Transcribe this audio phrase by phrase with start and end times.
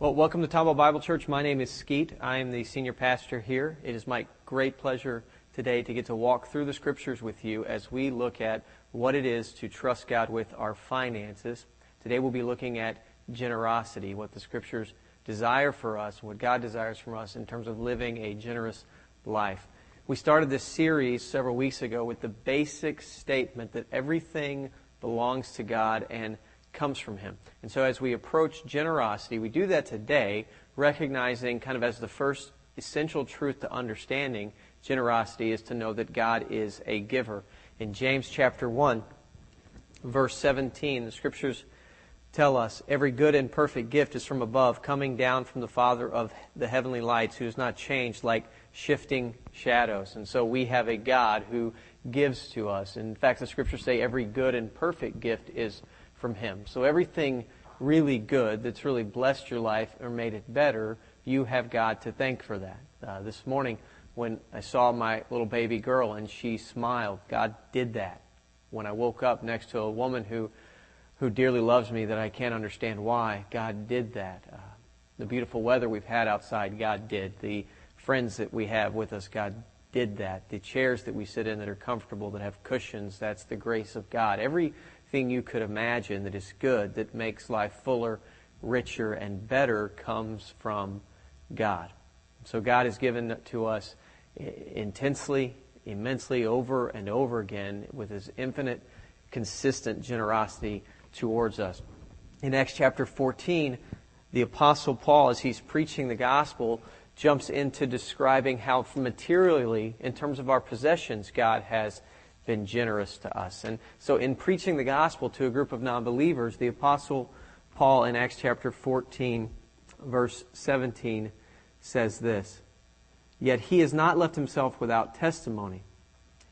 [0.00, 1.28] Well, welcome to Tomball Bible Church.
[1.28, 2.14] My name is Skeet.
[2.22, 3.76] I am the senior pastor here.
[3.84, 7.66] It is my great pleasure today to get to walk through the scriptures with you
[7.66, 11.66] as we look at what it is to trust God with our finances.
[12.02, 14.94] Today we'll be looking at generosity, what the scriptures
[15.26, 18.86] desire for us, what God desires from us in terms of living a generous
[19.26, 19.68] life.
[20.06, 24.70] We started this series several weeks ago with the basic statement that everything
[25.02, 26.38] belongs to God and
[26.72, 27.38] comes from Him.
[27.62, 30.46] And so as we approach generosity, we do that today,
[30.76, 34.52] recognizing kind of as the first essential truth to understanding
[34.82, 37.44] generosity is to know that God is a giver.
[37.78, 39.02] In James chapter 1,
[40.04, 41.64] verse 17, the scriptures
[42.32, 46.08] tell us every good and perfect gift is from above, coming down from the Father
[46.08, 50.14] of the heavenly lights, who is not changed like shifting shadows.
[50.14, 51.74] And so we have a God who
[52.10, 52.96] gives to us.
[52.96, 55.82] In fact, the scriptures say every good and perfect gift is
[56.20, 56.64] from Him.
[56.66, 57.46] So everything
[57.80, 62.12] really good that's really blessed your life or made it better, you have God to
[62.12, 62.80] thank for that.
[63.06, 63.78] Uh, this morning,
[64.14, 68.20] when I saw my little baby girl and she smiled, God did that.
[68.70, 70.50] When I woke up next to a woman who,
[71.18, 74.44] who dearly loves me that I can't understand why, God did that.
[74.52, 74.56] Uh,
[75.18, 77.38] the beautiful weather we've had outside, God did.
[77.40, 80.48] The friends that we have with us, God did that.
[80.48, 83.96] The chairs that we sit in that are comfortable, that have cushions, that's the grace
[83.96, 84.38] of God.
[85.10, 88.20] Everything you could imagine that is good, that makes life fuller,
[88.62, 91.00] richer, and better comes from
[91.52, 91.90] God.
[92.44, 93.96] So God has given to us
[94.36, 98.88] intensely, immensely, over and over again with His infinite,
[99.32, 101.82] consistent generosity towards us.
[102.40, 103.78] In Acts chapter 14,
[104.32, 106.80] the Apostle Paul, as he's preaching the gospel,
[107.16, 112.00] jumps into describing how materially, in terms of our possessions, God has
[112.50, 113.62] been generous to us.
[113.62, 117.32] And so in preaching the gospel to a group of non-believers, the apostle
[117.76, 119.48] Paul in Acts chapter 14
[120.04, 121.30] verse 17
[121.80, 122.62] says this,
[123.38, 125.84] Yet he has not left himself without testimony.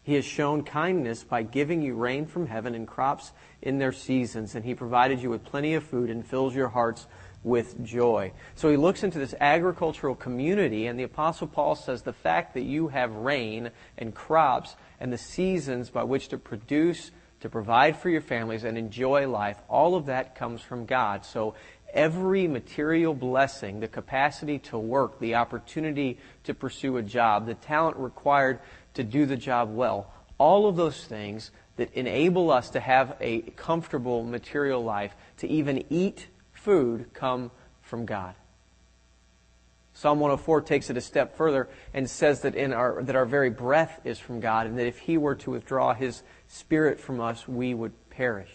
[0.05, 4.55] He has shown kindness by giving you rain from heaven and crops in their seasons,
[4.55, 7.09] and he provided you with plenty of food and fills your hearts
[7.45, 8.33] with joy.
[8.55, 12.63] So he looks into this agricultural community, and the Apostle Paul says the fact that
[12.63, 17.11] you have rain and crops and the seasons by which to produce,
[17.41, 21.25] to provide for your families, and enjoy life, all of that comes from God.
[21.25, 21.55] So
[21.95, 27.97] every material blessing, the capacity to work, the opportunity to pursue a job, the talent
[27.97, 28.59] required
[28.95, 33.41] to do the job well, all of those things that enable us to have a
[33.57, 36.27] comfortable material life, to even eat
[36.69, 38.35] food come from God.
[39.95, 43.49] Psalm 104 takes it a step further and says that in our that our very
[43.49, 47.49] breath is from God and that if he were to withdraw his spirit from us
[47.49, 48.53] we would perish.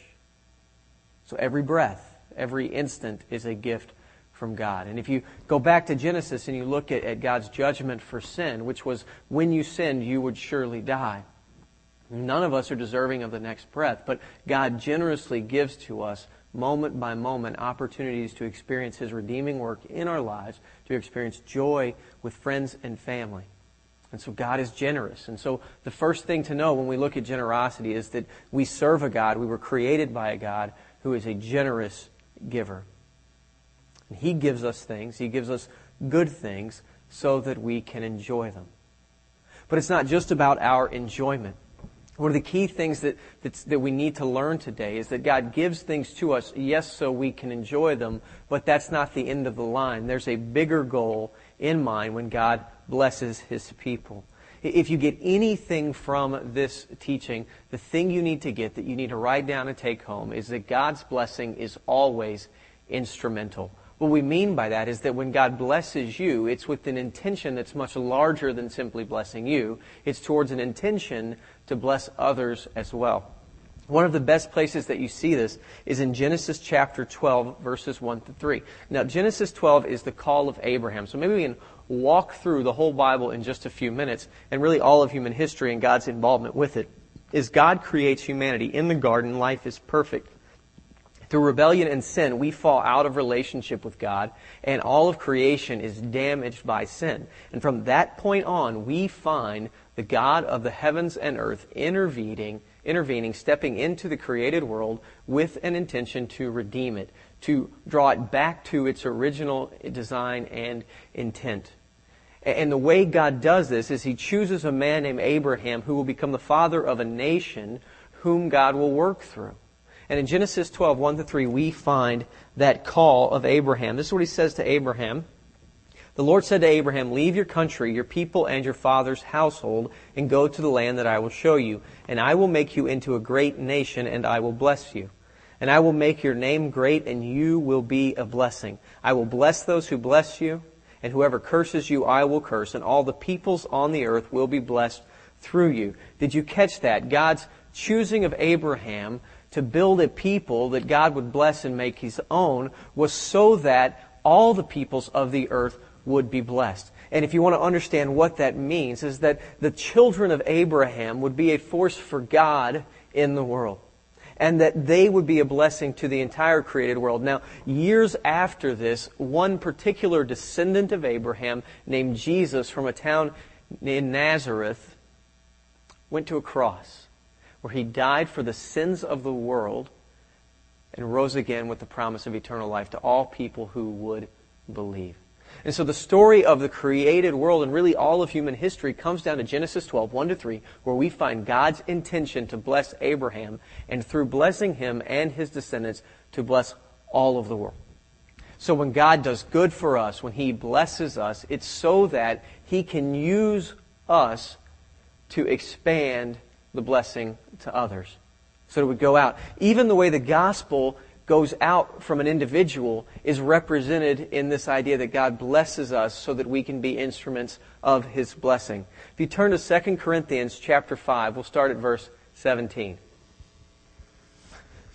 [1.25, 3.94] So every breath, every instant is a gift
[4.31, 4.85] from God.
[4.85, 8.22] And if you go back to Genesis and you look at, at God's judgment for
[8.22, 11.23] sin, which was when you sinned you would surely die.
[12.12, 16.28] None of us are deserving of the next breath, but God generously gives to us
[16.53, 21.96] moment by moment opportunities to experience His redeeming work in our lives, to experience joy
[22.22, 23.46] with friends and family.
[24.12, 25.28] And so God is generous.
[25.28, 28.64] And so the first thing to know when we look at generosity is that we
[28.64, 30.72] serve a God, we were created by a God
[31.02, 32.09] who is a generous
[32.47, 32.84] giver.
[34.09, 35.68] And He gives us things, He gives us
[36.08, 38.68] good things so that we can enjoy them.
[39.68, 41.56] But it's not just about our enjoyment.
[42.16, 45.51] One of the key things that, that we need to learn today is that God
[45.51, 49.47] gives things to us, yes, so we can enjoy them, but that's not the end
[49.47, 50.06] of the line.
[50.06, 54.25] There's a bigger goal in mind when God blesses His people.
[54.62, 58.96] If you get anything from this teaching, the thing you need to get that you
[58.96, 62.47] need to write down and take home is that God's blessing is always
[62.88, 63.72] instrumental.
[64.03, 67.56] What we mean by that is that when God blesses you, it's with an intention
[67.56, 69.80] that's much larger than simply blessing you.
[70.03, 71.38] It's towards an intention
[71.68, 73.31] to bless others as well.
[73.88, 78.02] One of the best places that you see this is in Genesis chapter 12, verses
[78.02, 78.62] 1 to 3.
[78.90, 81.08] Now, Genesis 12 is the call of Abraham.
[81.08, 81.56] So maybe we can
[81.88, 85.32] walk through the whole Bible in just a few minutes and really all of human
[85.32, 86.90] history and God's involvement with it.
[87.32, 90.28] As God creates humanity in the garden, life is perfect.
[91.34, 94.30] Through rebellion and sin, we fall out of relationship with God,
[94.64, 97.26] and all of creation is damaged by sin.
[97.52, 102.62] And from that point on, we find the God of the heavens and earth intervening,
[102.85, 107.09] intervening, stepping into the created world with an intention to redeem it,
[107.41, 110.84] to draw it back to its original design and
[111.16, 111.72] intent.
[112.44, 116.03] And the way God does this is He chooses a man named Abraham who will
[116.03, 117.80] become the father of a nation
[118.22, 119.56] whom God will work through.
[120.13, 123.95] And in Genesis 12, 1 to 3, we find that call of Abraham.
[123.95, 125.25] This is what he says to Abraham.
[126.13, 130.29] The Lord said to Abraham, Leave your country, your people, and your father's household, and
[130.29, 131.81] go to the land that I will show you.
[132.07, 135.09] And I will make you into a great nation, and I will bless you.
[135.59, 138.77] And I will make your name great, and you will be a blessing.
[139.03, 140.61] I will bless those who bless you,
[141.01, 144.45] and whoever curses you, I will curse, and all the peoples on the earth will
[144.45, 145.01] be blessed
[145.39, 145.95] through you.
[146.19, 147.09] Did you catch that?
[147.09, 149.19] God's choosing of Abraham
[149.53, 154.17] to build a people that God would bless and make his own was so that
[154.23, 156.91] all the peoples of the earth would be blessed.
[157.11, 161.22] And if you want to understand what that means, is that the children of Abraham
[161.22, 162.84] would be a force for God
[163.14, 163.79] in the world.
[164.38, 167.22] And that they would be a blessing to the entire created world.
[167.22, 173.32] Now, years after this, one particular descendant of Abraham named Jesus from a town
[173.84, 174.96] in Nazareth
[176.09, 177.03] went to a cross
[177.63, 179.89] where he died for the sins of the world
[180.93, 184.27] and rose again with the promise of eternal life to all people who would
[184.71, 185.15] believe.
[185.63, 189.21] And so the story of the created world and really all of human history comes
[189.21, 193.61] down to Genesis 12, 1 to 3, where we find God's intention to bless Abraham
[193.87, 196.75] and through blessing him and his descendants to bless
[197.07, 197.77] all of the world.
[198.57, 202.83] So when God does good for us, when he blesses us, it's so that he
[202.83, 203.73] can use
[204.09, 204.57] us
[205.29, 206.39] to expand
[206.73, 208.17] the blessing to others.
[208.67, 209.38] So it would go out.
[209.59, 214.97] Even the way the gospel goes out from an individual is represented in this idea
[214.97, 218.85] that God blesses us so that we can be instruments of his blessing.
[219.14, 222.91] If you turn to 2 Corinthians chapter 5, we'll start at verse 17.
[222.91, 222.97] It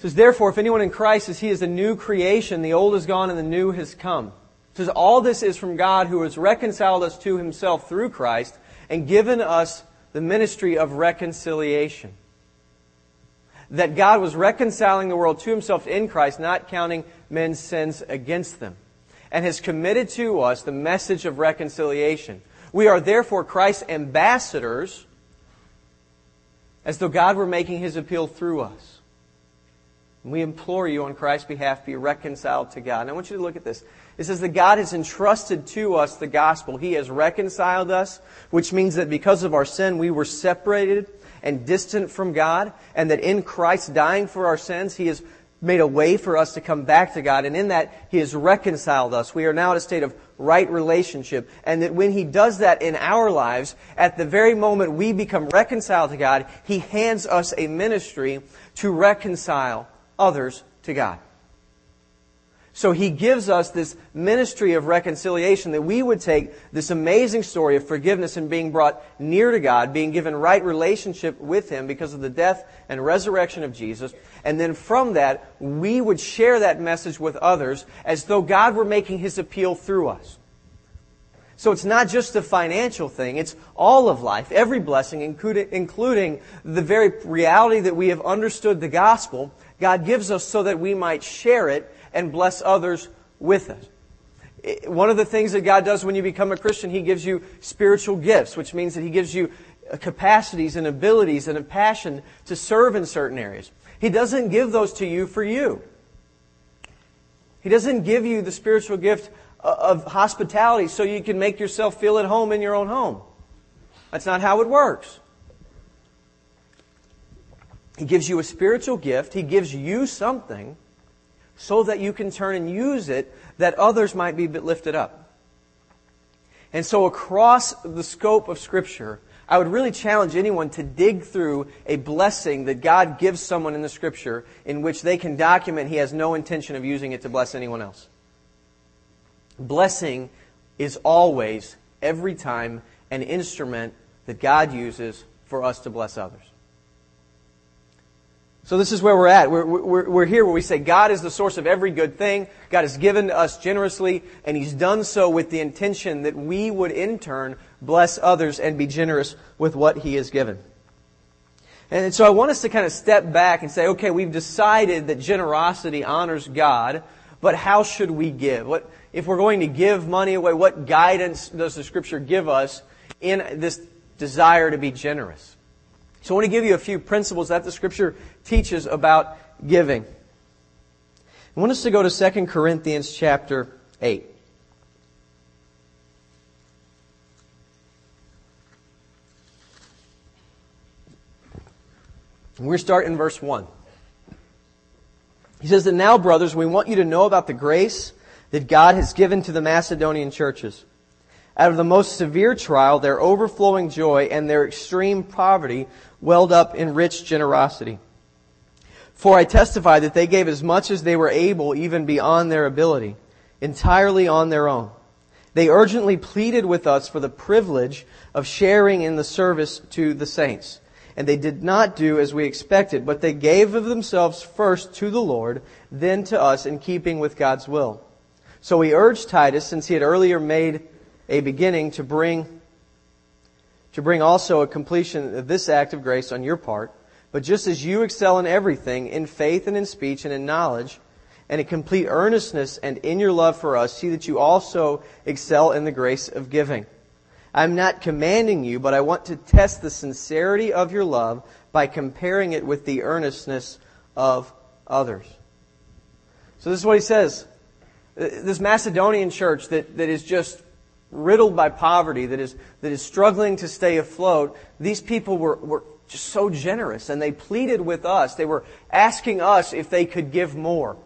[0.03, 3.07] says, Therefore, if anyone in Christ is he is a new creation, the old is
[3.07, 4.27] gone and the new has come.
[4.73, 8.57] It says, All this is from God who has reconciled us to himself through Christ
[8.91, 9.83] and given us
[10.13, 12.15] the ministry of reconciliation
[13.71, 18.61] that God was reconciling the world to himself in Christ, not counting men's sins against
[18.61, 18.77] them,
[19.31, 22.41] and has committed to us the message of reconciliation.
[22.73, 25.07] We are therefore Christ's ambassadors,
[26.85, 28.99] as though God were making his appeal through us.
[30.25, 33.03] We implore you on Christ's behalf, be reconciled to God.
[33.03, 33.85] And I want you to look at this.
[34.19, 36.77] It says that God has entrusted to us the gospel.
[36.77, 38.21] He has reconciled us,
[38.51, 41.09] which means that because of our sin, we were separated
[41.43, 45.23] and distant from God, and that in Christ dying for our sins, He has
[45.61, 48.35] made a way for us to come back to God, and in that He has
[48.35, 49.35] reconciled us.
[49.35, 52.81] We are now at a state of right relationship, and that when He does that
[52.83, 57.53] in our lives, at the very moment we become reconciled to God, He hands us
[57.59, 58.43] a ministry
[58.77, 59.89] to reconcile
[60.19, 61.19] others to God.
[62.79, 67.75] So he gives us this ministry of reconciliation that we would take this amazing story
[67.75, 72.15] of forgiveness and being brought near to God, being given right relationship with him because
[72.15, 74.15] of the death and resurrection of Jesus,
[74.45, 78.85] and then from that, we would share that message with others as though God were
[78.85, 80.39] making his appeal through us.
[81.57, 86.83] So it's not just a financial thing, it's all of life, every blessing, including the
[86.83, 91.25] very reality that we have understood the gospel, God gives us so that we might
[91.25, 93.09] share it and bless others
[93.39, 94.89] with it.
[94.89, 97.43] One of the things that God does when you become a Christian, He gives you
[97.61, 99.53] spiritual gifts, which means that He gives you
[99.91, 103.71] uh, capacities and abilities and a passion to serve in certain areas.
[104.01, 105.83] He doesn't give those to you for you.
[107.61, 109.31] He doesn't give you the spiritual gift
[109.63, 113.23] uh, of hospitality so you can make yourself feel at home in your own home.
[114.11, 115.21] That's not how it works.
[117.97, 119.35] He gives you a spiritual gift.
[119.35, 120.77] He gives you something
[121.59, 125.29] so that you can turn and use it that others might be lifted up.
[126.73, 131.67] And so across the scope of Scripture, I would really challenge anyone to dig through
[131.87, 135.97] a blessing that God gives someone in the Scripture in which they can document He
[135.97, 138.09] has no intention of using it to bless anyone else.
[139.59, 140.31] Blessing
[140.79, 143.95] is always, every time, an instrument
[144.27, 146.43] that God uses for us to bless others.
[148.69, 149.51] So this is where we're at.
[149.51, 152.49] We're, we're, we're here where we say God is the source of every good thing.
[152.69, 156.71] God has given to us generously, and He's done so with the intention that we
[156.71, 160.59] would in turn bless others and be generous with what He has given.
[161.91, 165.07] And so I want us to kind of step back and say, okay, we've decided
[165.07, 167.03] that generosity honors God,
[167.41, 168.67] but how should we give?
[168.67, 172.83] What, if we're going to give money away, what guidance does the Scripture give us
[173.23, 173.81] in this
[174.19, 175.57] desire to be generous?
[176.23, 180.05] So I want to give you a few principles that the Scripture teaches about giving.
[181.57, 183.69] I want us to go to 2 Corinthians chapter
[184.01, 184.25] 8.
[192.59, 193.67] We're starting in verse 1.
[195.61, 198.13] He says that now, brothers, we want you to know about the grace
[198.51, 200.85] that God has given to the Macedonian churches.
[201.57, 205.87] Out of the most severe trial, their overflowing joy and their extreme poverty
[206.21, 207.99] welled up in rich generosity.
[209.15, 212.67] For I testify that they gave as much as they were able, even beyond their
[212.67, 213.17] ability,
[213.61, 214.91] entirely on their own.
[215.55, 220.27] They urgently pleaded with us for the privilege of sharing in the service to the
[220.27, 220.81] saints.
[221.17, 225.11] And they did not do as we expected, but they gave of themselves first to
[225.11, 228.01] the Lord, then to us in keeping with God's will.
[228.61, 230.83] So we urged Titus, since he had earlier made
[231.29, 232.58] a beginning, to bring,
[233.99, 236.95] to bring also a completion of this act of grace on your part.
[237.33, 241.01] But just as you excel in everything, in faith and in speech and in knowledge,
[241.49, 245.73] and in complete earnestness and in your love for us, see that you also excel
[245.73, 246.87] in the grace of giving.
[247.53, 251.89] I'm not commanding you, but I want to test the sincerity of your love by
[251.89, 253.81] comparing it with the earnestness
[254.15, 254.53] of
[254.87, 255.27] others.
[256.61, 257.49] So this is what he says.
[258.15, 260.63] This Macedonian church that, that is just
[261.11, 265.85] riddled by poverty, that is, that is struggling to stay afloat, these people were, were
[266.09, 268.35] just so generous and they pleaded with us.
[268.35, 270.97] They were asking us if they could give more.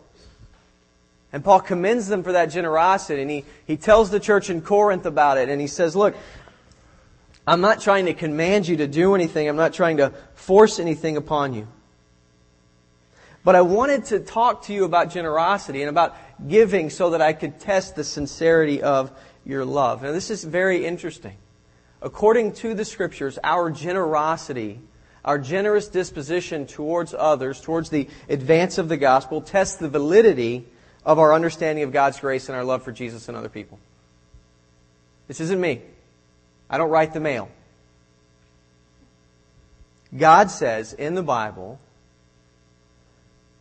[1.33, 5.07] And Paul commends them for that generosity, and he, he tells the church in Corinth
[5.07, 6.15] about it, and he says, Look,
[7.47, 11.17] I'm not trying to command you to do anything, I'm not trying to force anything
[11.17, 11.67] upon you.
[13.45, 16.17] But I wanted to talk to you about generosity and about
[16.47, 19.11] giving so that I could test the sincerity of
[19.45, 20.03] your love.
[20.03, 21.37] Now, this is very interesting.
[22.01, 24.81] According to the scriptures, our generosity,
[25.25, 30.65] our generous disposition towards others, towards the advance of the gospel, tests the validity
[31.05, 33.79] of our understanding of God's grace and our love for Jesus and other people.
[35.29, 35.83] This isn't me.
[36.69, 37.49] I don't write the mail.
[40.17, 41.81] God says in the Bible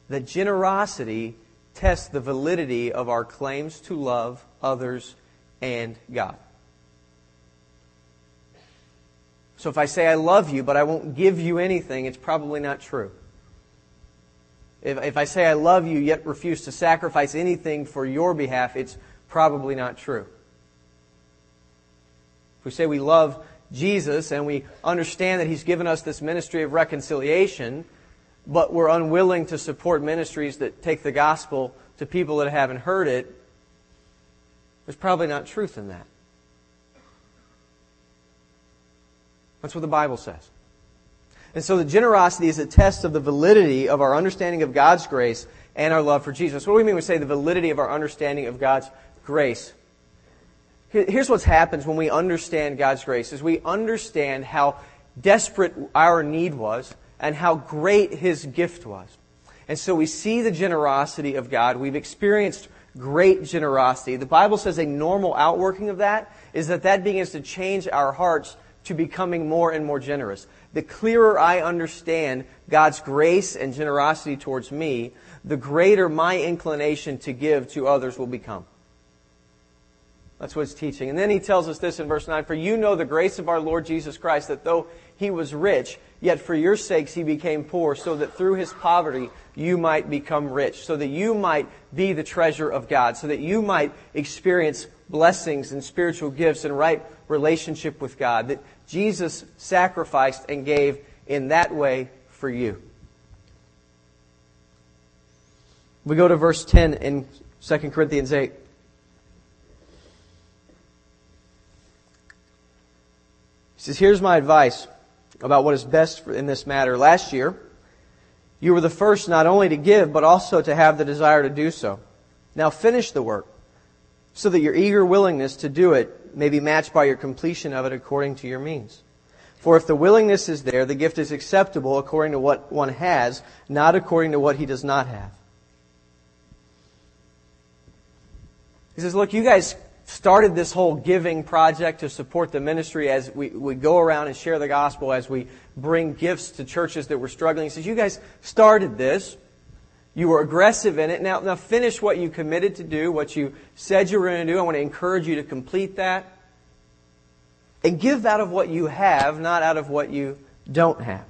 [0.09, 1.35] that generosity
[1.73, 5.15] tests the validity of our claims to love others
[5.61, 6.35] and God.
[9.57, 12.59] So if I say I love you, but I won't give you anything, it's probably
[12.59, 13.11] not true.
[14.81, 18.75] If, if I say I love you yet refuse to sacrifice anything for your behalf,
[18.75, 18.97] it's
[19.29, 20.25] probably not true.
[22.59, 26.63] If we say we love Jesus and we understand that He's given us this ministry
[26.63, 27.85] of reconciliation,
[28.47, 33.07] but we're unwilling to support ministries that take the gospel to people that haven't heard
[33.07, 33.40] it,
[34.91, 36.05] there's probably not truth in that.
[39.61, 40.49] That's what the Bible says.
[41.55, 45.07] And so the generosity is a test of the validity of our understanding of God's
[45.07, 46.67] grace and our love for Jesus.
[46.67, 48.89] What do we mean when we say the validity of our understanding of God's
[49.23, 49.71] grace?
[50.89, 54.75] Here's what happens when we understand God's grace is we understand how
[55.21, 59.07] desperate our need was and how great his gift was.
[59.69, 61.77] And so we see the generosity of God.
[61.77, 62.67] We've experienced
[62.97, 64.15] great generosity.
[64.15, 68.11] The Bible says a normal outworking of that is that that begins to change our
[68.11, 70.47] hearts to becoming more and more generous.
[70.73, 75.11] The clearer I understand God's grace and generosity towards me,
[75.43, 78.65] the greater my inclination to give to others will become.
[80.41, 81.07] That's what he's teaching.
[81.07, 83.47] And then he tells us this in verse 9 For you know the grace of
[83.47, 87.63] our Lord Jesus Christ, that though he was rich, yet for your sakes he became
[87.63, 92.13] poor, so that through his poverty you might become rich, so that you might be
[92.13, 97.05] the treasure of God, so that you might experience blessings and spiritual gifts and right
[97.27, 102.81] relationship with God, that Jesus sacrificed and gave in that way for you.
[106.03, 107.27] We go to verse 10 in
[107.61, 108.53] 2 Corinthians 8.
[113.81, 114.87] Says, Here's my advice
[115.41, 116.97] about what is best in this matter.
[116.97, 117.55] Last year,
[118.59, 121.49] you were the first not only to give, but also to have the desire to
[121.49, 121.99] do so.
[122.53, 123.47] Now finish the work,
[124.33, 127.85] so that your eager willingness to do it may be matched by your completion of
[127.85, 129.01] it according to your means.
[129.57, 133.41] For if the willingness is there, the gift is acceptable according to what one has,
[133.67, 135.31] not according to what he does not have.
[138.95, 139.75] He says, Look, you guys
[140.11, 144.35] started this whole giving project to support the ministry as we, we go around and
[144.35, 147.65] share the gospel, as we bring gifts to churches that were struggling.
[147.65, 149.37] He says, You guys started this.
[150.13, 151.21] You were aggressive in it.
[151.21, 154.51] Now, now finish what you committed to do, what you said you were going to
[154.51, 154.59] do.
[154.59, 156.25] I want to encourage you to complete that.
[157.81, 160.37] And give out of what you have, not out of what you
[160.69, 161.23] don't have.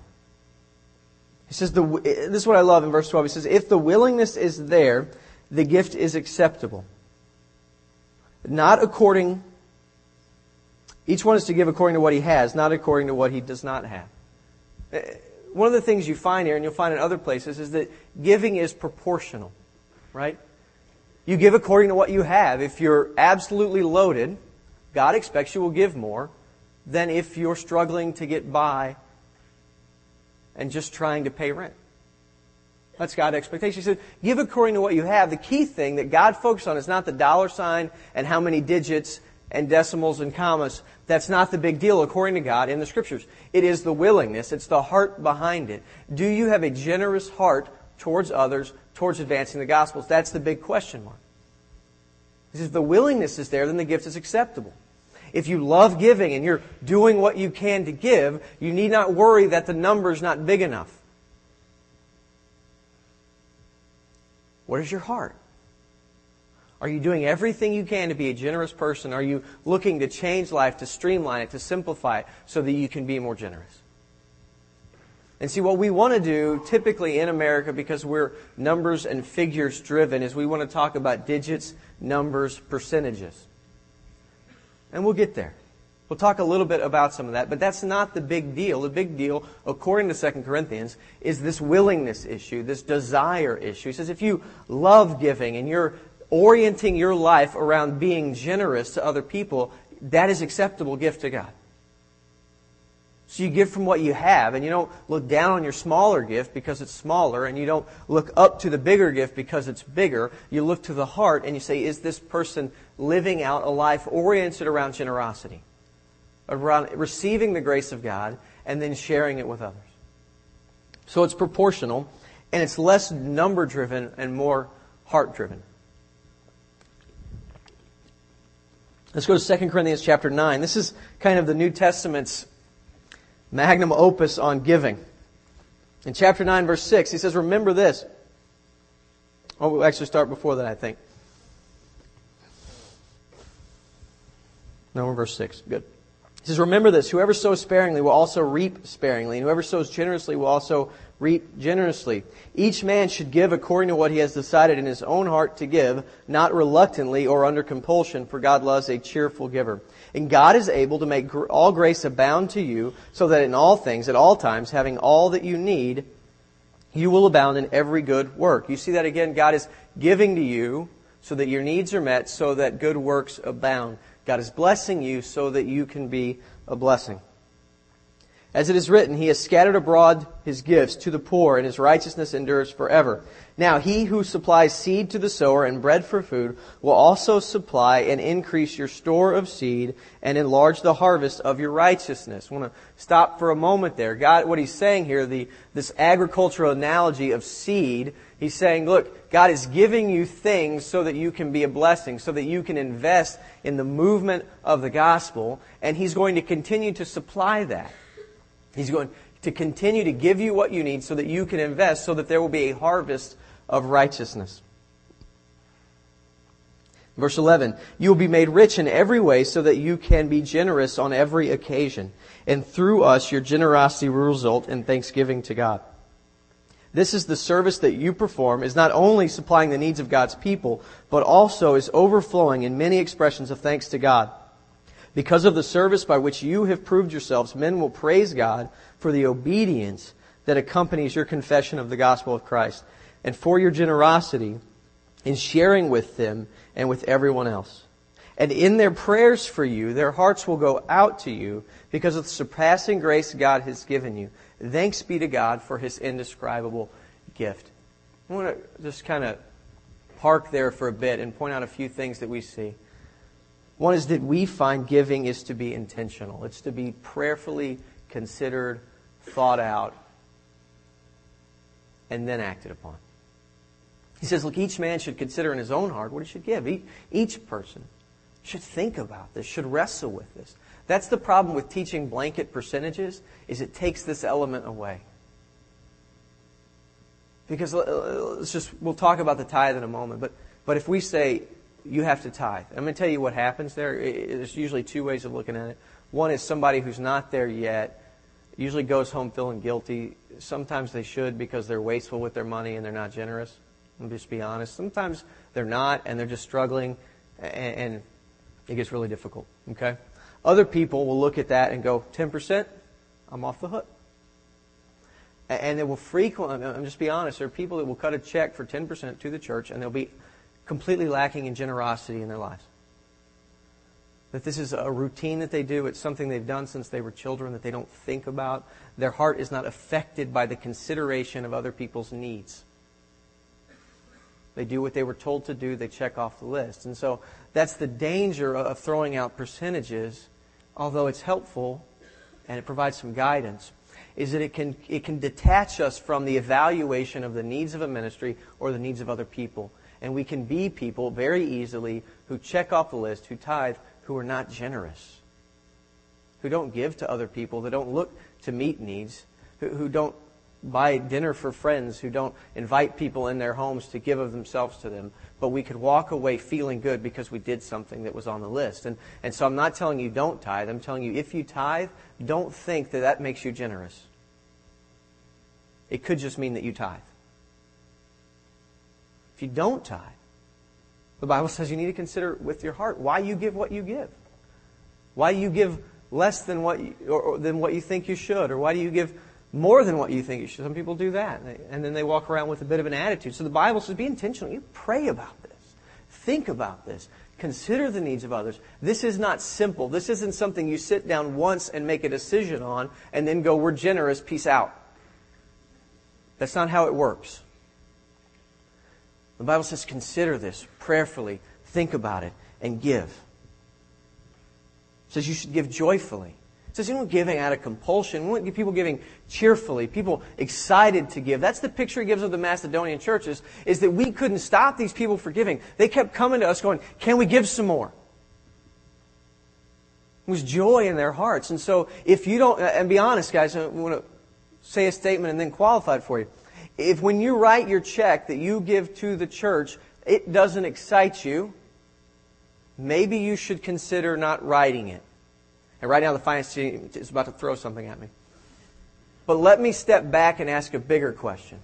[1.47, 3.25] He says, the, this is what I love in verse 12.
[3.25, 5.07] He says, If the willingness is there,
[5.51, 6.83] the gift is acceptable
[8.47, 9.43] not according,
[11.07, 13.41] each one is to give according to what he has, not according to what he
[13.41, 14.07] does not have.
[14.93, 14.99] Uh,
[15.53, 17.91] one of the things you find here, and you'll find in other places, is that
[18.21, 19.51] giving is proportional,
[20.13, 20.39] right?
[21.25, 22.61] You give according to what you have.
[22.61, 24.37] If you're absolutely loaded,
[24.93, 26.29] God expects you will give more
[26.85, 28.95] than if you're struggling to get by
[30.55, 31.73] and just trying to pay rent.
[32.97, 33.81] That's God's expectation.
[33.81, 35.29] He said, give according to what you have.
[35.29, 38.61] The key thing that God focuses on is not the dollar sign and how many
[38.61, 40.81] digits and decimals and commas.
[41.07, 43.25] That's not the big deal according to God in the scriptures.
[43.53, 44.51] It is the willingness.
[44.51, 45.83] It's the heart behind it.
[46.13, 50.07] Do you have a generous heart towards others, towards advancing the gospels?
[50.07, 51.17] That's the big question mark.
[52.53, 54.73] If the willingness is there, then the gift is acceptable.
[55.33, 59.13] If you love giving and you're doing what you can to give, you need not
[59.13, 61.00] worry that the number's not big enough.
[64.71, 65.35] What is your heart?
[66.79, 69.11] Are you doing everything you can to be a generous person?
[69.11, 72.87] Are you looking to change life, to streamline it, to simplify it so that you
[72.87, 73.81] can be more generous?
[75.41, 79.81] And see, what we want to do typically in America, because we're numbers and figures
[79.81, 83.47] driven, is we want to talk about digits, numbers, percentages.
[84.93, 85.53] And we'll get there.
[86.11, 88.81] We'll talk a little bit about some of that, but that's not the big deal.
[88.81, 93.87] The big deal, according to 2 Corinthians, is this willingness issue, this desire issue.
[93.87, 95.93] He says if you love giving and you're
[96.29, 101.47] orienting your life around being generous to other people, that is acceptable gift to God.
[103.27, 106.23] So you give from what you have, and you don't look down on your smaller
[106.23, 109.81] gift because it's smaller, and you don't look up to the bigger gift because it's
[109.81, 110.29] bigger.
[110.49, 114.09] You look to the heart and you say, is this person living out a life
[114.11, 115.61] oriented around generosity?
[116.51, 119.77] Around receiving the grace of God and then sharing it with others.
[121.07, 122.09] So it's proportional,
[122.51, 124.69] and it's less number driven and more
[125.05, 125.63] heart driven.
[129.13, 130.61] Let's go to 2 Corinthians chapter 9.
[130.61, 132.45] This is kind of the New Testament's
[133.51, 135.03] magnum opus on giving.
[136.05, 138.05] In chapter 9, verse 6, he says, Remember this.
[139.59, 140.97] Oh, we'll actually start before that, I think.
[144.93, 145.63] No, verse 6.
[145.67, 145.83] Good.
[146.41, 150.35] He says, Remember this whoever sows sparingly will also reap sparingly, and whoever sows generously
[150.35, 152.23] will also reap generously.
[152.55, 155.67] Each man should give according to what he has decided in his own heart to
[155.67, 159.81] give, not reluctantly or under compulsion, for God loves a cheerful giver.
[160.15, 163.77] And God is able to make all grace abound to you, so that in all
[163.77, 166.05] things, at all times, having all that you need,
[166.91, 168.67] you will abound in every good work.
[168.67, 169.33] You see that again?
[169.33, 169.67] God is
[169.99, 170.89] giving to you
[171.21, 173.99] so that your needs are met, so that good works abound.
[174.25, 177.19] God is blessing you so that you can be a blessing.
[178.53, 181.79] As it is written, He has scattered abroad His gifts to the poor, and His
[181.79, 183.23] righteousness endures forever.
[183.57, 187.99] Now, He who supplies seed to the sower and bread for food will also supply
[187.99, 192.49] and increase your store of seed and enlarge the harvest of your righteousness.
[192.51, 194.15] I want to stop for a moment there.
[194.15, 199.51] God, what He's saying here, the, this agricultural analogy of seed, He's saying, look, God
[199.51, 202.75] is giving you things so that you can be a blessing, so that you can
[202.75, 207.93] invest in the movement of the gospel, and He's going to continue to supply that.
[208.73, 209.11] He's going
[209.43, 212.27] to continue to give you what you need so that you can invest, so that
[212.27, 213.37] there will be a harvest
[213.69, 214.63] of righteousness.
[217.17, 220.41] Verse 11, you will be made rich in every way so that you can be
[220.41, 222.11] generous on every occasion.
[222.47, 225.81] And through us, your generosity will result in thanksgiving to God.
[226.93, 230.35] This is the service that you perform is not only supplying the needs of God's
[230.35, 234.29] people, but also is overflowing in many expressions of thanks to God.
[235.13, 239.11] Because of the service by which you have proved yourselves, men will praise God for
[239.11, 240.13] the obedience
[240.45, 242.83] that accompanies your confession of the gospel of Christ
[243.23, 244.57] and for your generosity
[245.23, 247.83] in sharing with them and with everyone else.
[248.37, 252.23] And in their prayers for you, their hearts will go out to you because of
[252.23, 254.31] the surpassing grace God has given you.
[254.63, 256.89] Thanks be to God for his indescribable
[257.33, 257.69] gift.
[258.29, 259.37] I want to just kind of
[260.19, 262.75] park there for a bit and point out a few things that we see.
[263.77, 266.43] One is that we find giving is to be intentional.
[266.45, 268.79] It's to be prayerfully considered,
[269.23, 269.95] thought out,
[272.11, 272.95] and then acted upon.
[274.19, 276.67] He says, look, each man should consider in his own heart what he should give.
[277.11, 277.83] Each person
[278.43, 280.55] should think about this, should wrestle with this.
[280.87, 285.01] That's the problem with teaching blanket percentages, is it takes this element away.
[287.47, 290.31] Because let's just, we'll talk about the tithe in a moment, but,
[290.65, 291.43] but if we say
[291.85, 292.65] you have to tithe.
[292.71, 293.97] I'm going to tell you what happens there.
[293.97, 295.77] There's usually two ways of looking at it.
[296.11, 297.97] One is somebody who's not there yet
[298.57, 300.17] usually goes home feeling guilty.
[300.39, 303.57] Sometimes they should because they're wasteful with their money and they're not generous.
[303.99, 304.75] I'll just be honest.
[304.75, 306.97] Sometimes they're not and they're just struggling
[307.39, 308.01] and
[308.67, 309.47] it gets really difficult.
[309.71, 309.97] Okay?
[310.43, 312.65] Other people will look at that and go, 10%,
[313.31, 313.87] I'm off the hook.
[315.49, 318.19] And they will frequently, I'm just be honest, there are people that will cut a
[318.19, 320.09] check for 10% to the church and they'll be
[320.65, 322.63] completely lacking in generosity in their lives.
[324.31, 325.87] That this is a routine that they do.
[325.87, 328.65] It's something they've done since they were children that they don't think about.
[328.97, 332.63] Their heart is not affected by the consideration of other people's needs.
[334.55, 336.85] They do what they were told to do, they check off the list.
[336.85, 337.19] And so
[337.53, 340.27] that's the danger of throwing out percentages,
[340.81, 341.85] although it's helpful
[342.47, 343.71] and it provides some guidance,
[344.15, 347.83] is that it can, it can detach us from the evaluation of the needs of
[347.83, 349.71] a ministry or the needs of other people.
[350.01, 354.17] And we can be people very easily who check off the list, who tithe, who
[354.17, 355.21] are not generous,
[356.41, 359.27] who don't give to other people, that don't look to meet needs,
[359.59, 360.15] who, who don't
[360.63, 364.77] buy dinner for friends, who don't invite people in their homes to give of themselves
[364.77, 368.27] to them, but we could walk away feeling good because we did something that was
[368.27, 368.85] on the list.
[368.85, 370.69] And, and so I'm not telling you don't tithe.
[370.69, 371.89] I'm telling you if you tithe,
[372.23, 374.03] don't think that that makes you generous.
[375.89, 376.99] It could just mean that you tithe.
[379.35, 379.99] If you don't tithe,
[381.19, 383.81] the Bible says you need to consider with your heart why you give what you
[383.81, 384.09] give.
[385.15, 388.51] Why you give less than what you, or, or, than what you think you should,
[388.51, 389.19] or why do you give
[389.53, 390.63] more than what you think you should?
[390.63, 393.35] Some people do that, and then they walk around with a bit of an attitude.
[393.35, 394.53] So the Bible says be intentional.
[394.53, 395.51] You pray about this.
[396.09, 397.09] Think about this.
[397.37, 398.59] Consider the needs of others.
[398.81, 399.89] This is not simple.
[399.89, 403.55] This isn't something you sit down once and make a decision on and then go,
[403.55, 404.73] we're generous, peace out.
[406.37, 407.41] That's not how it works.
[409.39, 413.05] The Bible says, consider this prayerfully, think about it, and give.
[415.07, 416.35] It says you should give joyfully.
[416.71, 418.23] It says you don't giving out of compulsion.
[418.29, 421.41] We want people giving cheerfully, people excited to give.
[421.41, 424.93] That's the picture he gives of the Macedonian churches, is that we couldn't stop these
[424.93, 425.59] people from giving.
[425.77, 427.91] They kept coming to us going, can we give some more?
[430.27, 431.49] It was joy in their hearts.
[431.49, 434.03] And so if you don't, and be honest guys, I want to
[434.61, 436.27] say a statement and then qualify it for you
[436.77, 441.23] if when you write your check that you give to the church, it doesn't excite
[441.23, 441.53] you,
[442.77, 445.03] maybe you should consider not writing it.
[445.81, 448.07] And right now the finance team is about to throw something at me.
[449.25, 451.59] But let me step back and ask a bigger question.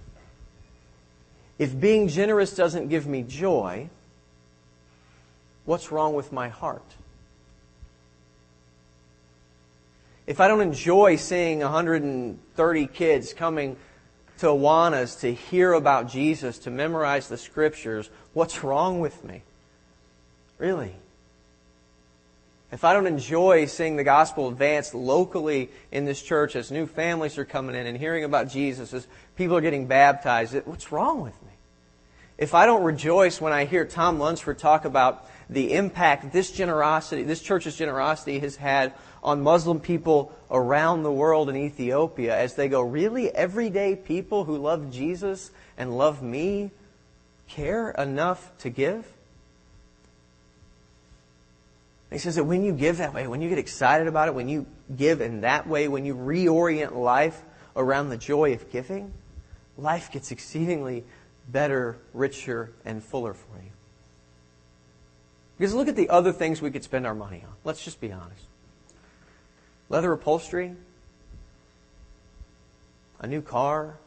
[1.58, 3.90] If being generous doesn't give me joy,
[5.64, 6.84] what's wrong with my heart?
[10.26, 13.76] If I don't enjoy seeing 130 kids coming
[14.38, 19.42] to Awanas to hear about Jesus, to memorize the scriptures, what's wrong with me?
[20.58, 20.94] Really?
[22.70, 27.38] If I don't enjoy seeing the gospel advance locally in this church as new families
[27.38, 31.40] are coming in and hearing about Jesus, as people are getting baptized, what's wrong with
[31.42, 31.48] me?
[32.36, 37.22] If I don't rejoice when I hear Tom Lunsford talk about the impact this generosity,
[37.22, 38.92] this church's generosity has had
[39.24, 44.58] on Muslim people around the world in Ethiopia as they go, really, everyday people who
[44.58, 46.70] love Jesus and love me
[47.48, 49.06] care enough to give?
[52.10, 54.48] He says that when you give that way, when you get excited about it, when
[54.48, 54.66] you
[54.96, 57.42] give in that way, when you reorient life
[57.76, 59.12] around the joy of giving,
[59.76, 61.04] life gets exceedingly
[61.48, 63.70] better, richer, and fuller for you.
[65.58, 67.52] Because look at the other things we could spend our money on.
[67.64, 68.44] Let's just be honest.
[69.90, 70.74] Leather upholstery,
[73.20, 73.98] a new car,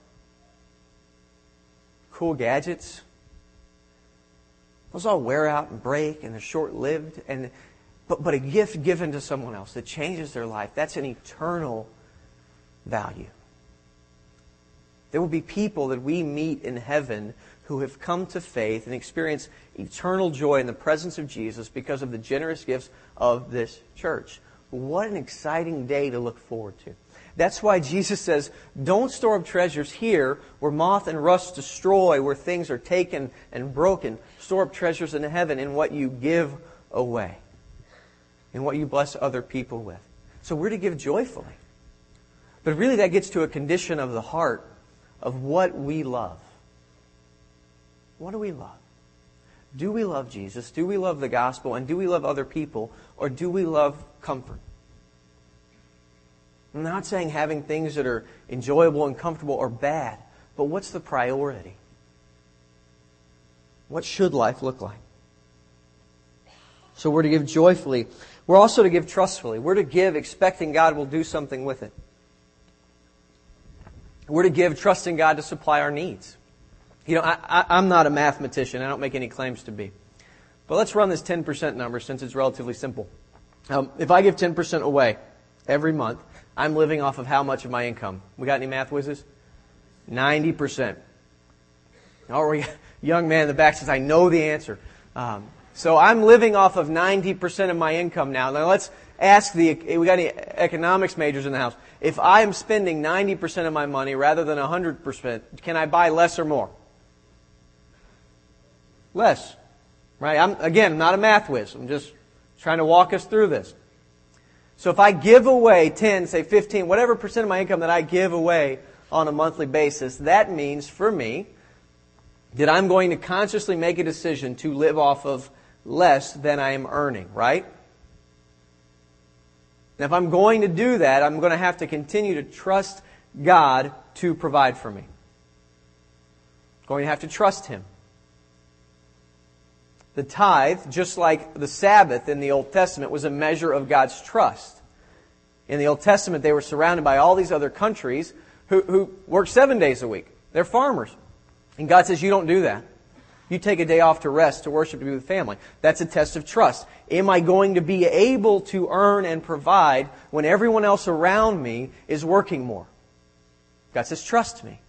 [2.12, 3.02] cool gadgets.
[4.94, 7.22] Those all wear out and break and they're short lived.
[7.28, 7.52] And,
[8.12, 11.88] but, but a gift given to someone else that changes their life, that's an eternal
[12.86, 13.30] value.
[15.12, 17.34] There will be people that we meet in heaven
[17.66, 19.48] who have come to faith and experience
[19.80, 24.42] eternal joy in the presence of Jesus because of the generous gifts of this church.
[24.72, 26.94] What an exciting day to look forward to.
[27.38, 28.52] That's why Jesus says,
[28.84, 33.74] don't store up treasures here where moth and rust destroy, where things are taken and
[33.74, 34.18] broken.
[34.40, 36.54] Store up treasures in heaven in what you give
[36.92, 37.38] away,
[38.54, 40.00] in what you bless other people with.
[40.42, 41.54] So we're to give joyfully.
[42.64, 44.66] But really that gets to a condition of the heart
[45.22, 46.40] of what we love.
[48.18, 48.78] What do we love?
[49.76, 50.70] Do we love Jesus?
[50.70, 51.76] Do we love the gospel?
[51.76, 52.92] And do we love other people?
[53.18, 54.60] Or do we love comfort?
[56.74, 60.20] I'm not saying having things that are enjoyable and comfortable are bad,
[60.56, 61.74] but what's the priority?
[63.90, 65.00] What should life look like?
[66.96, 68.08] So we're to give joyfully.
[68.52, 69.60] We're also to give trustfully.
[69.60, 71.94] We're to give expecting God will do something with it.
[74.28, 76.36] We're to give trusting God to supply our needs.
[77.06, 78.82] You know, I, am not a mathematician.
[78.82, 79.94] I don't make any claims to be.
[80.68, 83.08] But let's run this 10% number since it's relatively simple.
[83.70, 85.16] Um, if I give 10% away
[85.66, 86.20] every month,
[86.58, 88.22] I'm living off of how much of my income?
[88.36, 89.24] We got any math whizzes?
[90.12, 90.98] 90%.
[92.28, 92.62] Or
[93.02, 94.78] young man in the back says, I know the answer.
[95.16, 98.52] Um, so I'm living off of 90% of my income now.
[98.52, 101.76] Now let's ask the, we got any economics majors in the house.
[102.02, 106.40] If I am spending 90% of my money rather than 100%, can I buy less
[106.40, 106.70] or more?
[109.14, 109.56] Less.
[110.20, 110.38] Right?
[110.38, 111.74] I'm, again, not a math whiz.
[111.76, 112.12] I'm just
[112.60, 113.74] trying to walk us through this.
[114.78, 118.02] So if I give away 10, say 15, whatever percent of my income that I
[118.02, 118.80] give away
[119.12, 121.48] on a monthly basis, that means for me
[122.56, 125.50] that I'm going to consciously make a decision to live off of
[125.86, 127.66] less than I am earning, right?
[129.98, 133.04] Now, if I'm going to do that, I'm going to have to continue to trust
[133.42, 135.02] God to provide for me.
[135.02, 137.84] I'm going to have to trust Him.
[140.16, 144.22] The tithe, just like the Sabbath in the Old Testament, was a measure of God's
[144.22, 144.82] trust.
[145.68, 148.34] In the Old Testament, they were surrounded by all these other countries
[148.68, 150.28] who, who work seven days a week.
[150.52, 151.16] They're farmers.
[151.78, 152.84] And God says, You don't do that.
[153.52, 155.58] You take a day off to rest, to worship, to be with family.
[155.82, 156.88] That's a test of trust.
[157.10, 161.90] Am I going to be able to earn and provide when everyone else around me
[162.08, 162.88] is working more?
[163.94, 164.80] God says, Trust me.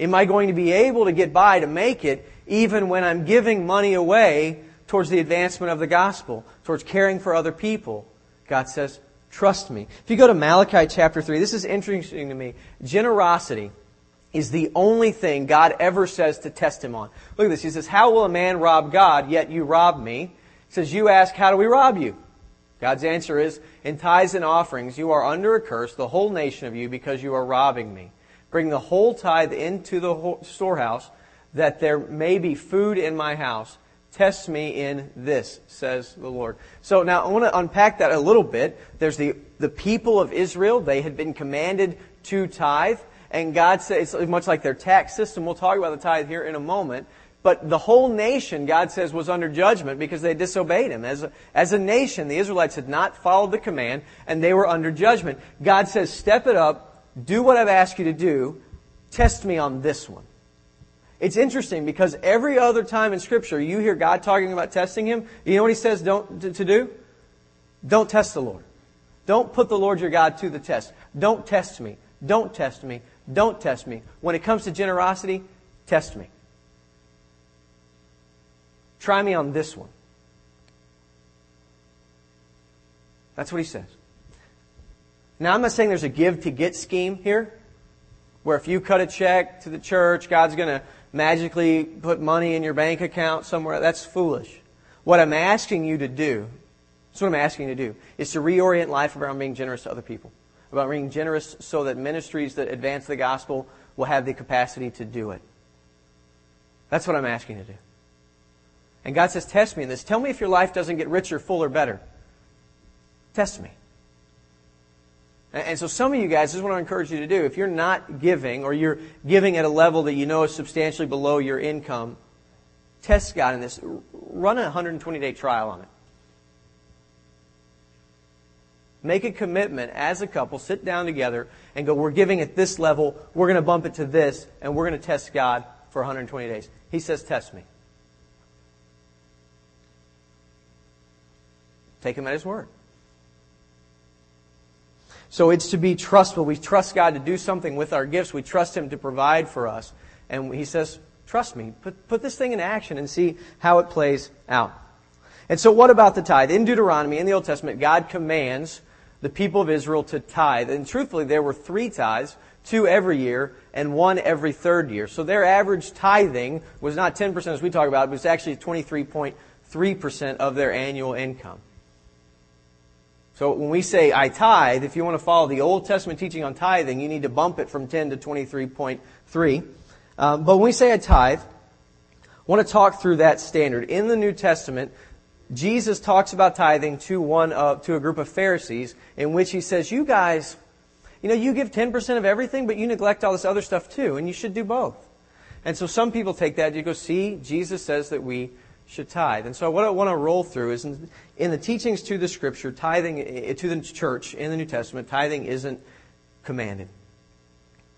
[0.00, 3.26] Am I going to be able to get by to make it even when I'm
[3.26, 8.08] giving money away towards the advancement of the gospel, towards caring for other people?
[8.48, 8.98] God says,
[9.30, 9.86] Trust me.
[10.02, 12.54] If you go to Malachi chapter 3, this is interesting to me.
[12.82, 13.70] Generosity
[14.34, 17.08] is the only thing God ever says to test him on.
[17.38, 17.62] Look at this.
[17.62, 20.32] He says, How will a man rob God, yet you rob me?
[20.68, 22.16] He says, You ask, How do we rob you?
[22.80, 26.66] God's answer is, In tithes and offerings you are under a curse, the whole nation
[26.66, 28.10] of you, because you are robbing me.
[28.50, 31.10] Bring the whole tithe into the storehouse,
[31.54, 33.78] that there may be food in my house.
[34.10, 36.56] Test me in this, says the Lord.
[36.82, 38.80] So now I want to unpack that a little bit.
[38.98, 40.80] There's the, the people of Israel.
[40.80, 43.00] They had been commanded to tithe.
[43.34, 45.44] And God says, it's much like their tax system.
[45.44, 47.08] We'll talk about the tithe here in a moment.
[47.42, 51.04] But the whole nation, God says, was under judgment because they disobeyed Him.
[51.04, 54.68] As a, as a nation, the Israelites had not followed the command and they were
[54.68, 55.40] under judgment.
[55.60, 58.62] God says, step it up, do what I've asked you to do,
[59.10, 60.22] test me on this one.
[61.18, 65.26] It's interesting because every other time in Scripture you hear God talking about testing Him,
[65.44, 66.88] you know what He says don't, to, to do?
[67.84, 68.62] Don't test the Lord.
[69.26, 70.92] Don't put the Lord your God to the test.
[71.18, 71.96] Don't test me.
[72.24, 73.02] Don't test me.
[73.32, 74.02] Don't test me.
[74.20, 75.42] When it comes to generosity,
[75.86, 76.28] test me.
[79.00, 79.88] Try me on this one.
[83.34, 83.86] That's what he says.
[85.40, 87.52] Now, I'm not saying there's a give to get scheme here,
[88.44, 90.82] where if you cut a check to the church, God's going to
[91.12, 93.80] magically put money in your bank account somewhere.
[93.80, 94.60] That's foolish.
[95.02, 96.48] What I'm asking you to do,
[97.10, 99.90] that's what I'm asking you to do, is to reorient life around being generous to
[99.90, 100.30] other people
[100.74, 105.04] about being generous so that ministries that advance the gospel will have the capacity to
[105.04, 105.40] do it.
[106.90, 107.78] That's what I'm asking you to do.
[109.04, 110.04] And God says, Test me in this.
[110.04, 112.00] Tell me if your life doesn't get richer, fuller, better.
[113.34, 113.70] Test me.
[115.52, 117.44] And so some of you guys, this is what I encourage you to do.
[117.44, 121.06] If you're not giving, or you're giving at a level that you know is substantially
[121.06, 122.16] below your income,
[123.02, 123.78] test God in this.
[124.12, 125.88] Run a 120 day trial on it.
[129.04, 132.78] Make a commitment as a couple, sit down together and go, we're giving at this
[132.78, 136.00] level, we're going to bump it to this, and we're going to test God for
[136.00, 136.70] 120 days.
[136.90, 137.62] He says, test me.
[142.00, 142.66] Take him at his word.
[145.34, 146.44] So it's to be trustful.
[146.44, 148.32] We trust God to do something with our gifts.
[148.32, 149.92] We trust Him to provide for us.
[150.30, 151.72] And He says, trust me.
[151.82, 154.72] Put, put this thing in action and see how it plays out.
[155.48, 156.52] And so what about the tithe?
[156.52, 158.80] In Deuteronomy, in the Old Testament, God commands
[159.24, 160.68] the people of Israel to tithe.
[160.68, 165.08] And truthfully, there were three tithes, two every year and one every third year.
[165.08, 170.36] So their average tithing was not 10% as we talk about, it was actually 23.3%
[170.36, 171.58] of their annual income.
[173.36, 176.44] So when we say I tithe, if you want to follow the Old Testament teaching
[176.44, 179.66] on tithing, you need to bump it from 10 to 23.3.
[180.18, 183.88] Um, but when we say I tithe, I want to talk through that standard.
[183.88, 184.92] In the New Testament,
[185.54, 189.90] Jesus talks about tithing to one to a group of Pharisees in which he says,
[189.90, 190.56] you guys,
[191.22, 194.16] you know, you give 10% of everything, but you neglect all this other stuff too,
[194.16, 194.96] and you should do both.
[195.64, 198.50] And so some people take that, and you go, see, Jesus says that we
[198.86, 199.46] should tithe.
[199.46, 202.28] And so what I want to roll through is in, in the teachings to the
[202.28, 205.80] scripture, tithing, eh, to the church in the New Testament, tithing isn't
[206.42, 206.88] commanded.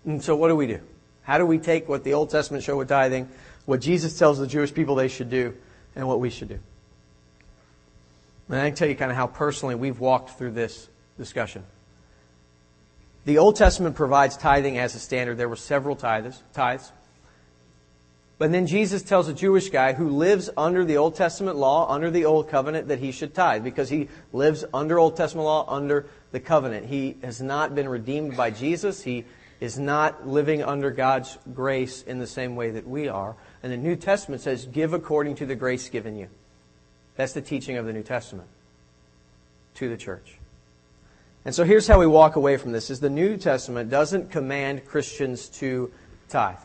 [0.05, 0.79] And so what do we do?
[1.23, 3.27] How do we take what the Old Testament show with tithing,
[3.65, 5.53] what Jesus tells the Jewish people they should do,
[5.95, 6.59] and what we should do?
[8.49, 11.63] And I can tell you kind of how personally we've walked through this discussion.
[13.25, 15.37] The Old Testament provides tithing as a standard.
[15.37, 16.41] There were several tithes.
[16.53, 16.91] tithes.
[18.37, 22.11] But then Jesus tells a Jewish guy who lives under the Old Testament law, under
[22.11, 26.05] the Old Covenant, that he should tithe because he lives under Old Testament law, under
[26.31, 26.85] the covenant.
[26.85, 29.01] He has not been redeemed by Jesus.
[29.01, 29.25] He
[29.59, 33.35] is not living under God's grace in the same way that we are.
[33.63, 36.29] And the New Testament says, give according to the grace given you.
[37.17, 38.47] That's the teaching of the New Testament
[39.75, 40.37] to the church.
[41.43, 44.85] And so here's how we walk away from this is the New Testament doesn't command
[44.85, 45.91] Christians to
[46.29, 46.57] tithe.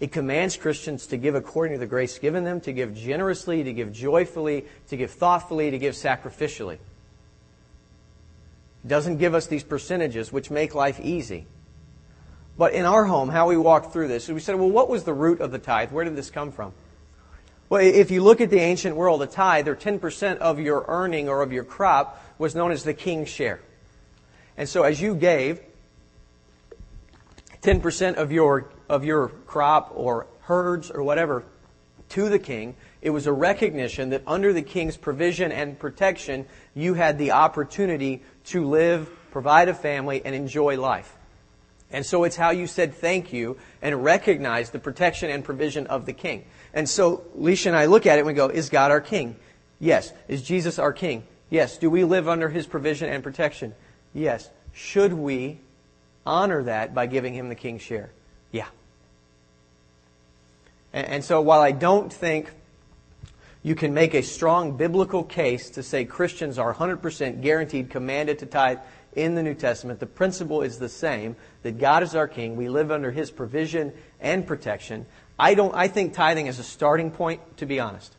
[0.00, 3.72] It commands Christians to give according to the grace given them, to give generously, to
[3.72, 6.78] give joyfully, to give thoughtfully, to give sacrificially.
[8.84, 11.46] It doesn't give us these percentages which make life easy.
[12.56, 15.12] But in our home, how we walked through this, we said, well, what was the
[15.12, 15.92] root of the tithe?
[15.92, 16.72] Where did this come from?
[17.70, 21.28] Well, if you look at the ancient world, a tithe, or 10% of your earning
[21.28, 23.60] or of your crop, was known as the king's share.
[24.56, 25.60] And so as you gave
[27.62, 31.44] 10% of your, of your crop or herds or whatever
[32.08, 36.94] to the king, it was a recognition that under the king's provision and protection, you
[36.94, 41.16] had the opportunity to live, provide a family, and enjoy life.
[41.92, 46.06] And so it's how you said thank you and recognized the protection and provision of
[46.06, 46.44] the king.
[46.72, 49.36] And so Leisha and I look at it and we go, is God our king?
[49.78, 50.12] Yes.
[50.28, 51.24] Is Jesus our king?
[51.48, 51.78] Yes.
[51.78, 53.74] Do we live under his provision and protection?
[54.14, 54.48] Yes.
[54.72, 55.58] Should we
[56.24, 58.10] honor that by giving him the king's share?
[58.52, 58.68] Yeah.
[60.92, 62.50] And, and so while I don't think
[63.62, 68.46] you can make a strong biblical case to say Christians are 100% guaranteed, commanded to
[68.46, 68.78] tithe
[69.14, 70.00] in the New Testament.
[70.00, 72.56] The principle is the same that God is our king.
[72.56, 75.04] We live under his provision and protection.
[75.40, 78.14] I don't I think tithing is a starting point to be honest.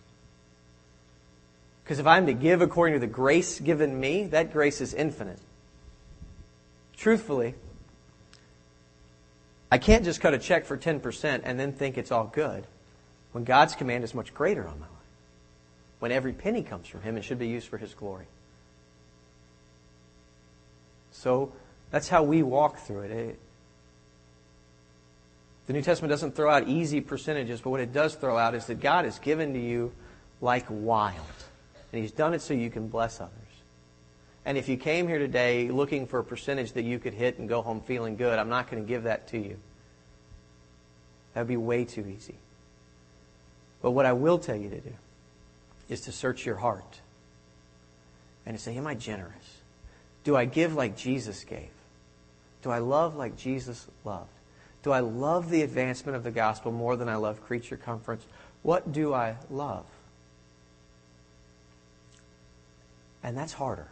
[1.83, 5.39] Because if I'm to give according to the grace given me, that grace is infinite.
[6.95, 7.55] Truthfully,
[9.71, 12.65] I can't just cut a check for 10% and then think it's all good
[13.31, 14.91] when God's command is much greater on my life
[15.99, 18.25] when every penny comes from Him and should be used for His glory.
[21.11, 21.51] So
[21.91, 23.39] that's how we walk through it.
[25.71, 28.65] The New Testament doesn't throw out easy percentages, but what it does throw out is
[28.65, 29.93] that God has given to you
[30.41, 31.15] like wild.
[31.93, 33.31] And He's done it so you can bless others.
[34.43, 37.47] And if you came here today looking for a percentage that you could hit and
[37.47, 39.55] go home feeling good, I'm not going to give that to you.
[41.33, 42.35] That would be way too easy.
[43.81, 44.93] But what I will tell you to do
[45.87, 46.99] is to search your heart
[48.45, 49.59] and to say, Am I generous?
[50.25, 51.69] Do I give like Jesus gave?
[52.61, 54.27] Do I love like Jesus loved?
[54.83, 58.25] Do I love the advancement of the gospel more than I love creature comforts?
[58.63, 59.85] What do I love?
[63.23, 63.87] And that's harder.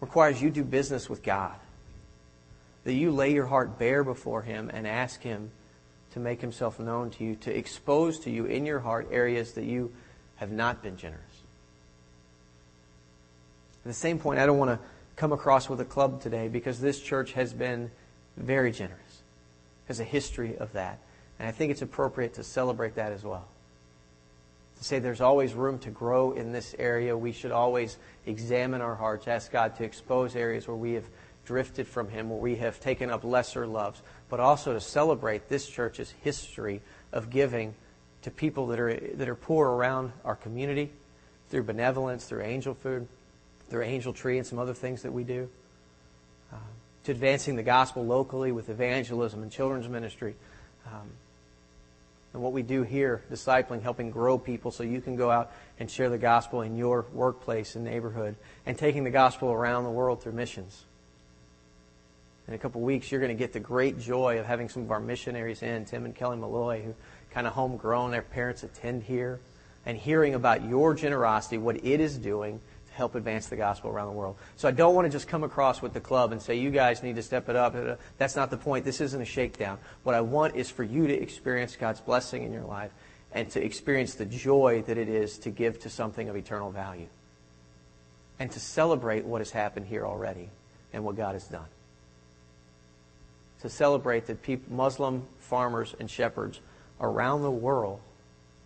[0.00, 1.54] Requires you do business with God.
[2.84, 5.50] That you lay your heart bare before Him and ask Him
[6.12, 9.64] to make himself known to you, to expose to you in your heart areas that
[9.64, 9.92] you
[10.36, 11.22] have not been generous.
[13.84, 14.86] At the same point, I don't want to
[15.22, 17.88] come across with a club today because this church has been
[18.36, 19.22] very generous,
[19.86, 20.98] has a history of that.
[21.38, 23.46] And I think it's appropriate to celebrate that as well.
[24.78, 27.16] To say there's always room to grow in this area.
[27.16, 31.04] We should always examine our hearts, ask God to expose areas where we have
[31.44, 35.68] drifted from Him, where we have taken up lesser loves, but also to celebrate this
[35.68, 36.82] church's history
[37.12, 37.76] of giving
[38.22, 40.90] to people that are, that are poor around our community
[41.48, 43.06] through benevolence, through angel food,
[43.72, 45.48] through angel tree, and some other things that we do.
[46.52, 46.56] Uh,
[47.04, 50.36] to advancing the gospel locally with evangelism and children's ministry.
[50.86, 51.10] Um,
[52.32, 55.90] and what we do here, discipling, helping grow people so you can go out and
[55.90, 60.22] share the gospel in your workplace and neighborhood, and taking the gospel around the world
[60.22, 60.84] through missions
[62.48, 64.82] in a couple of weeks, you're going to get the great joy of having some
[64.82, 66.94] of our missionaries in, Tim and Kelly Malloy, who
[67.30, 69.40] kind of homegrown, their parents attend here,
[69.86, 72.60] and hearing about your generosity, what it is doing
[72.92, 74.36] help advance the gospel around the world.
[74.56, 77.02] So I don't want to just come across with the club and say, you guys
[77.02, 77.74] need to step it up.
[78.18, 78.84] That's not the point.
[78.84, 79.78] This isn't a shakedown.
[80.02, 82.90] What I want is for you to experience God's blessing in your life
[83.32, 87.08] and to experience the joy that it is to give to something of eternal value
[88.38, 90.50] and to celebrate what has happened here already
[90.92, 91.66] and what God has done
[93.62, 96.60] to celebrate that people, Muslim farmers and shepherds
[97.00, 98.00] around the world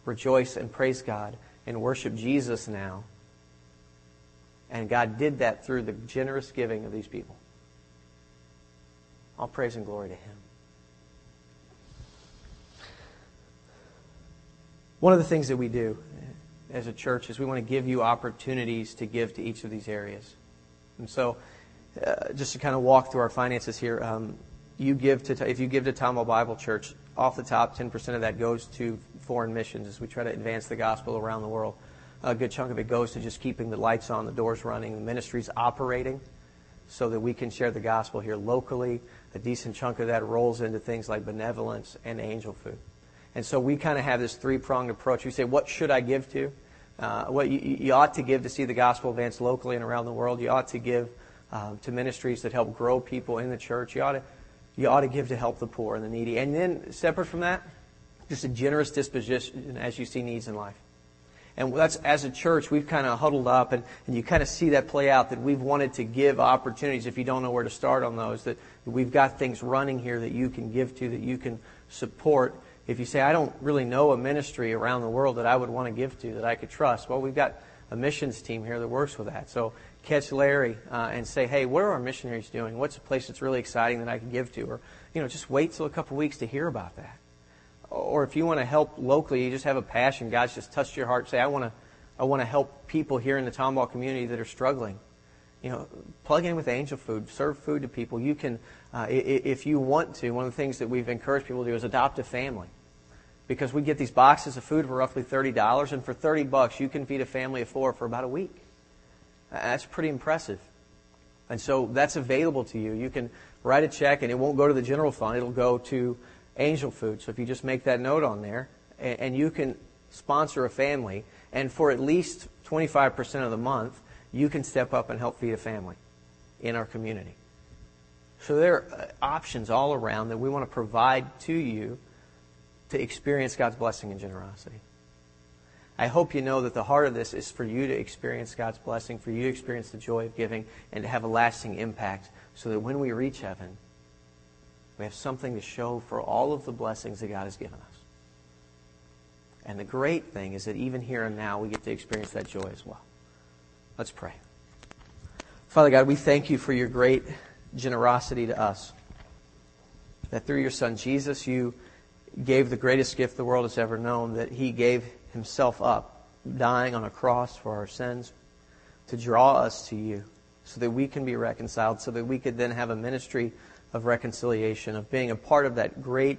[0.06, 3.04] rejoice and praise God and worship Jesus now.
[4.70, 7.36] And God did that through the generous giving of these people.
[9.38, 10.36] All praise and glory to Him.
[15.00, 15.98] One of the things that we do
[16.72, 19.70] as a church is we want to give you opportunities to give to each of
[19.70, 20.34] these areas.
[20.98, 21.36] And so,
[22.04, 24.36] uh, just to kind of walk through our finances here, um,
[24.78, 28.20] you give to if you give to Tomball Bible Church, off the top, 10% of
[28.20, 31.74] that goes to foreign missions as we try to advance the gospel around the world.
[32.22, 34.94] A good chunk of it goes to just keeping the lights on, the doors running,
[34.94, 36.20] the ministries operating,
[36.88, 39.00] so that we can share the gospel here locally.
[39.34, 42.78] A decent chunk of that rolls into things like benevolence and angel food.
[43.34, 45.24] And so we kind of have this three pronged approach.
[45.24, 46.52] We say, what should I give to?
[46.98, 50.06] Uh, what you, you, ought to give to see the gospel advance locally and around
[50.06, 50.40] the world.
[50.40, 51.10] You ought to give
[51.52, 53.94] uh, to ministries that help grow people in the church.
[53.94, 54.22] You ought to
[54.76, 56.38] you ought to give to help the poor and the needy.
[56.38, 57.62] And then, separate from that,
[58.28, 60.76] just a generous disposition as you see needs in life.
[61.56, 64.48] And that's, as a church, we've kind of huddled up, and, and you kind of
[64.48, 67.64] see that play out that we've wanted to give opportunities, if you don't know where
[67.64, 71.08] to start on those, that we've got things running here that you can give to,
[71.08, 72.54] that you can support.
[72.86, 75.70] If you say, I don't really know a ministry around the world that I would
[75.70, 77.54] want to give to, that I could trust, well, we've got
[77.90, 79.48] a missions team here that works with that.
[79.48, 82.78] So catch Larry uh, and say, hey, what are our missionaries doing?
[82.78, 84.62] What's a place that's really exciting that I can give to?
[84.62, 84.80] Or,
[85.14, 87.16] you know, just wait till a couple weeks to hear about that.
[87.90, 90.96] Or if you want to help locally, you just have a passion, God's just touched
[90.96, 91.72] your heart, say, I want to,
[92.18, 94.98] I want to help people here in the Tomball community that are struggling.
[95.62, 95.88] You know,
[96.24, 98.20] plug in with Angel Food, serve food to people.
[98.20, 98.58] You can,
[98.92, 101.76] uh, if you want to, one of the things that we've encouraged people to do
[101.76, 102.68] is adopt a family
[103.48, 106.88] because we get these boxes of food for roughly $30 and for 30 bucks you
[106.88, 108.54] can feed a family of four for about a week
[109.50, 110.60] that's pretty impressive.
[111.48, 112.92] And so that's available to you.
[112.92, 113.30] You can
[113.62, 115.36] write a check and it won't go to the general fund.
[115.36, 116.16] It'll go to
[116.58, 117.22] Angel Food.
[117.22, 119.76] So if you just make that note on there and, you can
[120.10, 124.00] sponsor a family and for at least 25% of the month,
[124.32, 125.96] you can step up and help feed a family
[126.60, 127.34] in our community.
[128.40, 131.98] So there are uh, options all around that we want to provide to you
[132.90, 134.80] to experience God's blessing and generosity.
[135.98, 138.78] I hope you know that the heart of this is for you to experience God's
[138.78, 142.28] blessing, for you to experience the joy of giving, and to have a lasting impact
[142.54, 143.78] so that when we reach heaven,
[144.98, 147.96] we have something to show for all of the blessings that God has given us.
[149.66, 152.48] And the great thing is that even here and now, we get to experience that
[152.48, 153.00] joy as well.
[153.98, 154.32] Let's pray.
[155.68, 157.24] Father God, we thank you for your great
[157.74, 158.92] generosity to us.
[160.30, 161.74] That through your Son Jesus, you
[162.44, 166.94] gave the greatest gift the world has ever known, that he gave himself up, dying
[166.94, 168.32] on a cross for our sins,
[169.08, 170.24] to draw us to you
[170.64, 173.52] so that we can be reconciled, so that we could then have a ministry
[173.96, 176.38] of reconciliation, of being a part of that great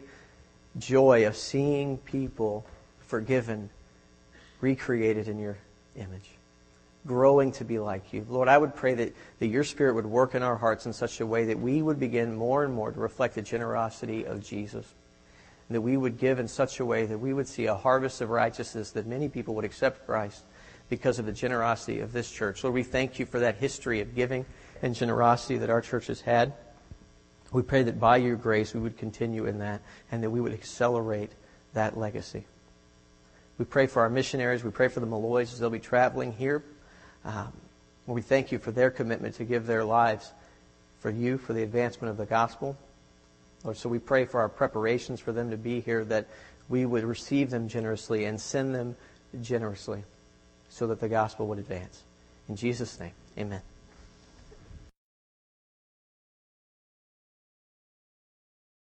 [0.78, 2.66] joy of seeing people
[2.99, 3.70] forgiven,
[4.62, 5.58] recreated in your
[5.95, 6.30] image,
[7.05, 8.26] growing to be like you.
[8.30, 11.20] Lord, I would pray that, that your Spirit would work in our hearts in such
[11.20, 14.86] a way that we would begin more and more to reflect the generosity of Jesus
[15.70, 18.30] that we would give in such a way that we would see a harvest of
[18.30, 20.43] righteousness that many people would accept Christ
[20.89, 22.64] because of the generosity of this church.
[22.64, 24.45] Lord, we thank you for that history of giving
[24.82, 26.53] and generosity that our church has had.
[27.52, 29.82] We pray that by your grace we would continue in that
[30.12, 31.32] and that we would accelerate
[31.74, 32.45] that legacy.
[33.58, 34.64] We pray for our missionaries.
[34.64, 36.64] We pray for the Malloys as they'll be traveling here.
[37.26, 37.52] Um,
[38.06, 40.32] we thank you for their commitment to give their lives
[41.00, 42.78] for you, for the advancement of the gospel.
[43.64, 46.28] Lord, so we pray for our preparations for them to be here, that
[46.70, 48.95] we would receive them generously and send them
[49.41, 50.04] generously
[50.70, 52.04] so that the gospel would advance.
[52.48, 53.62] In Jesus' name, amen.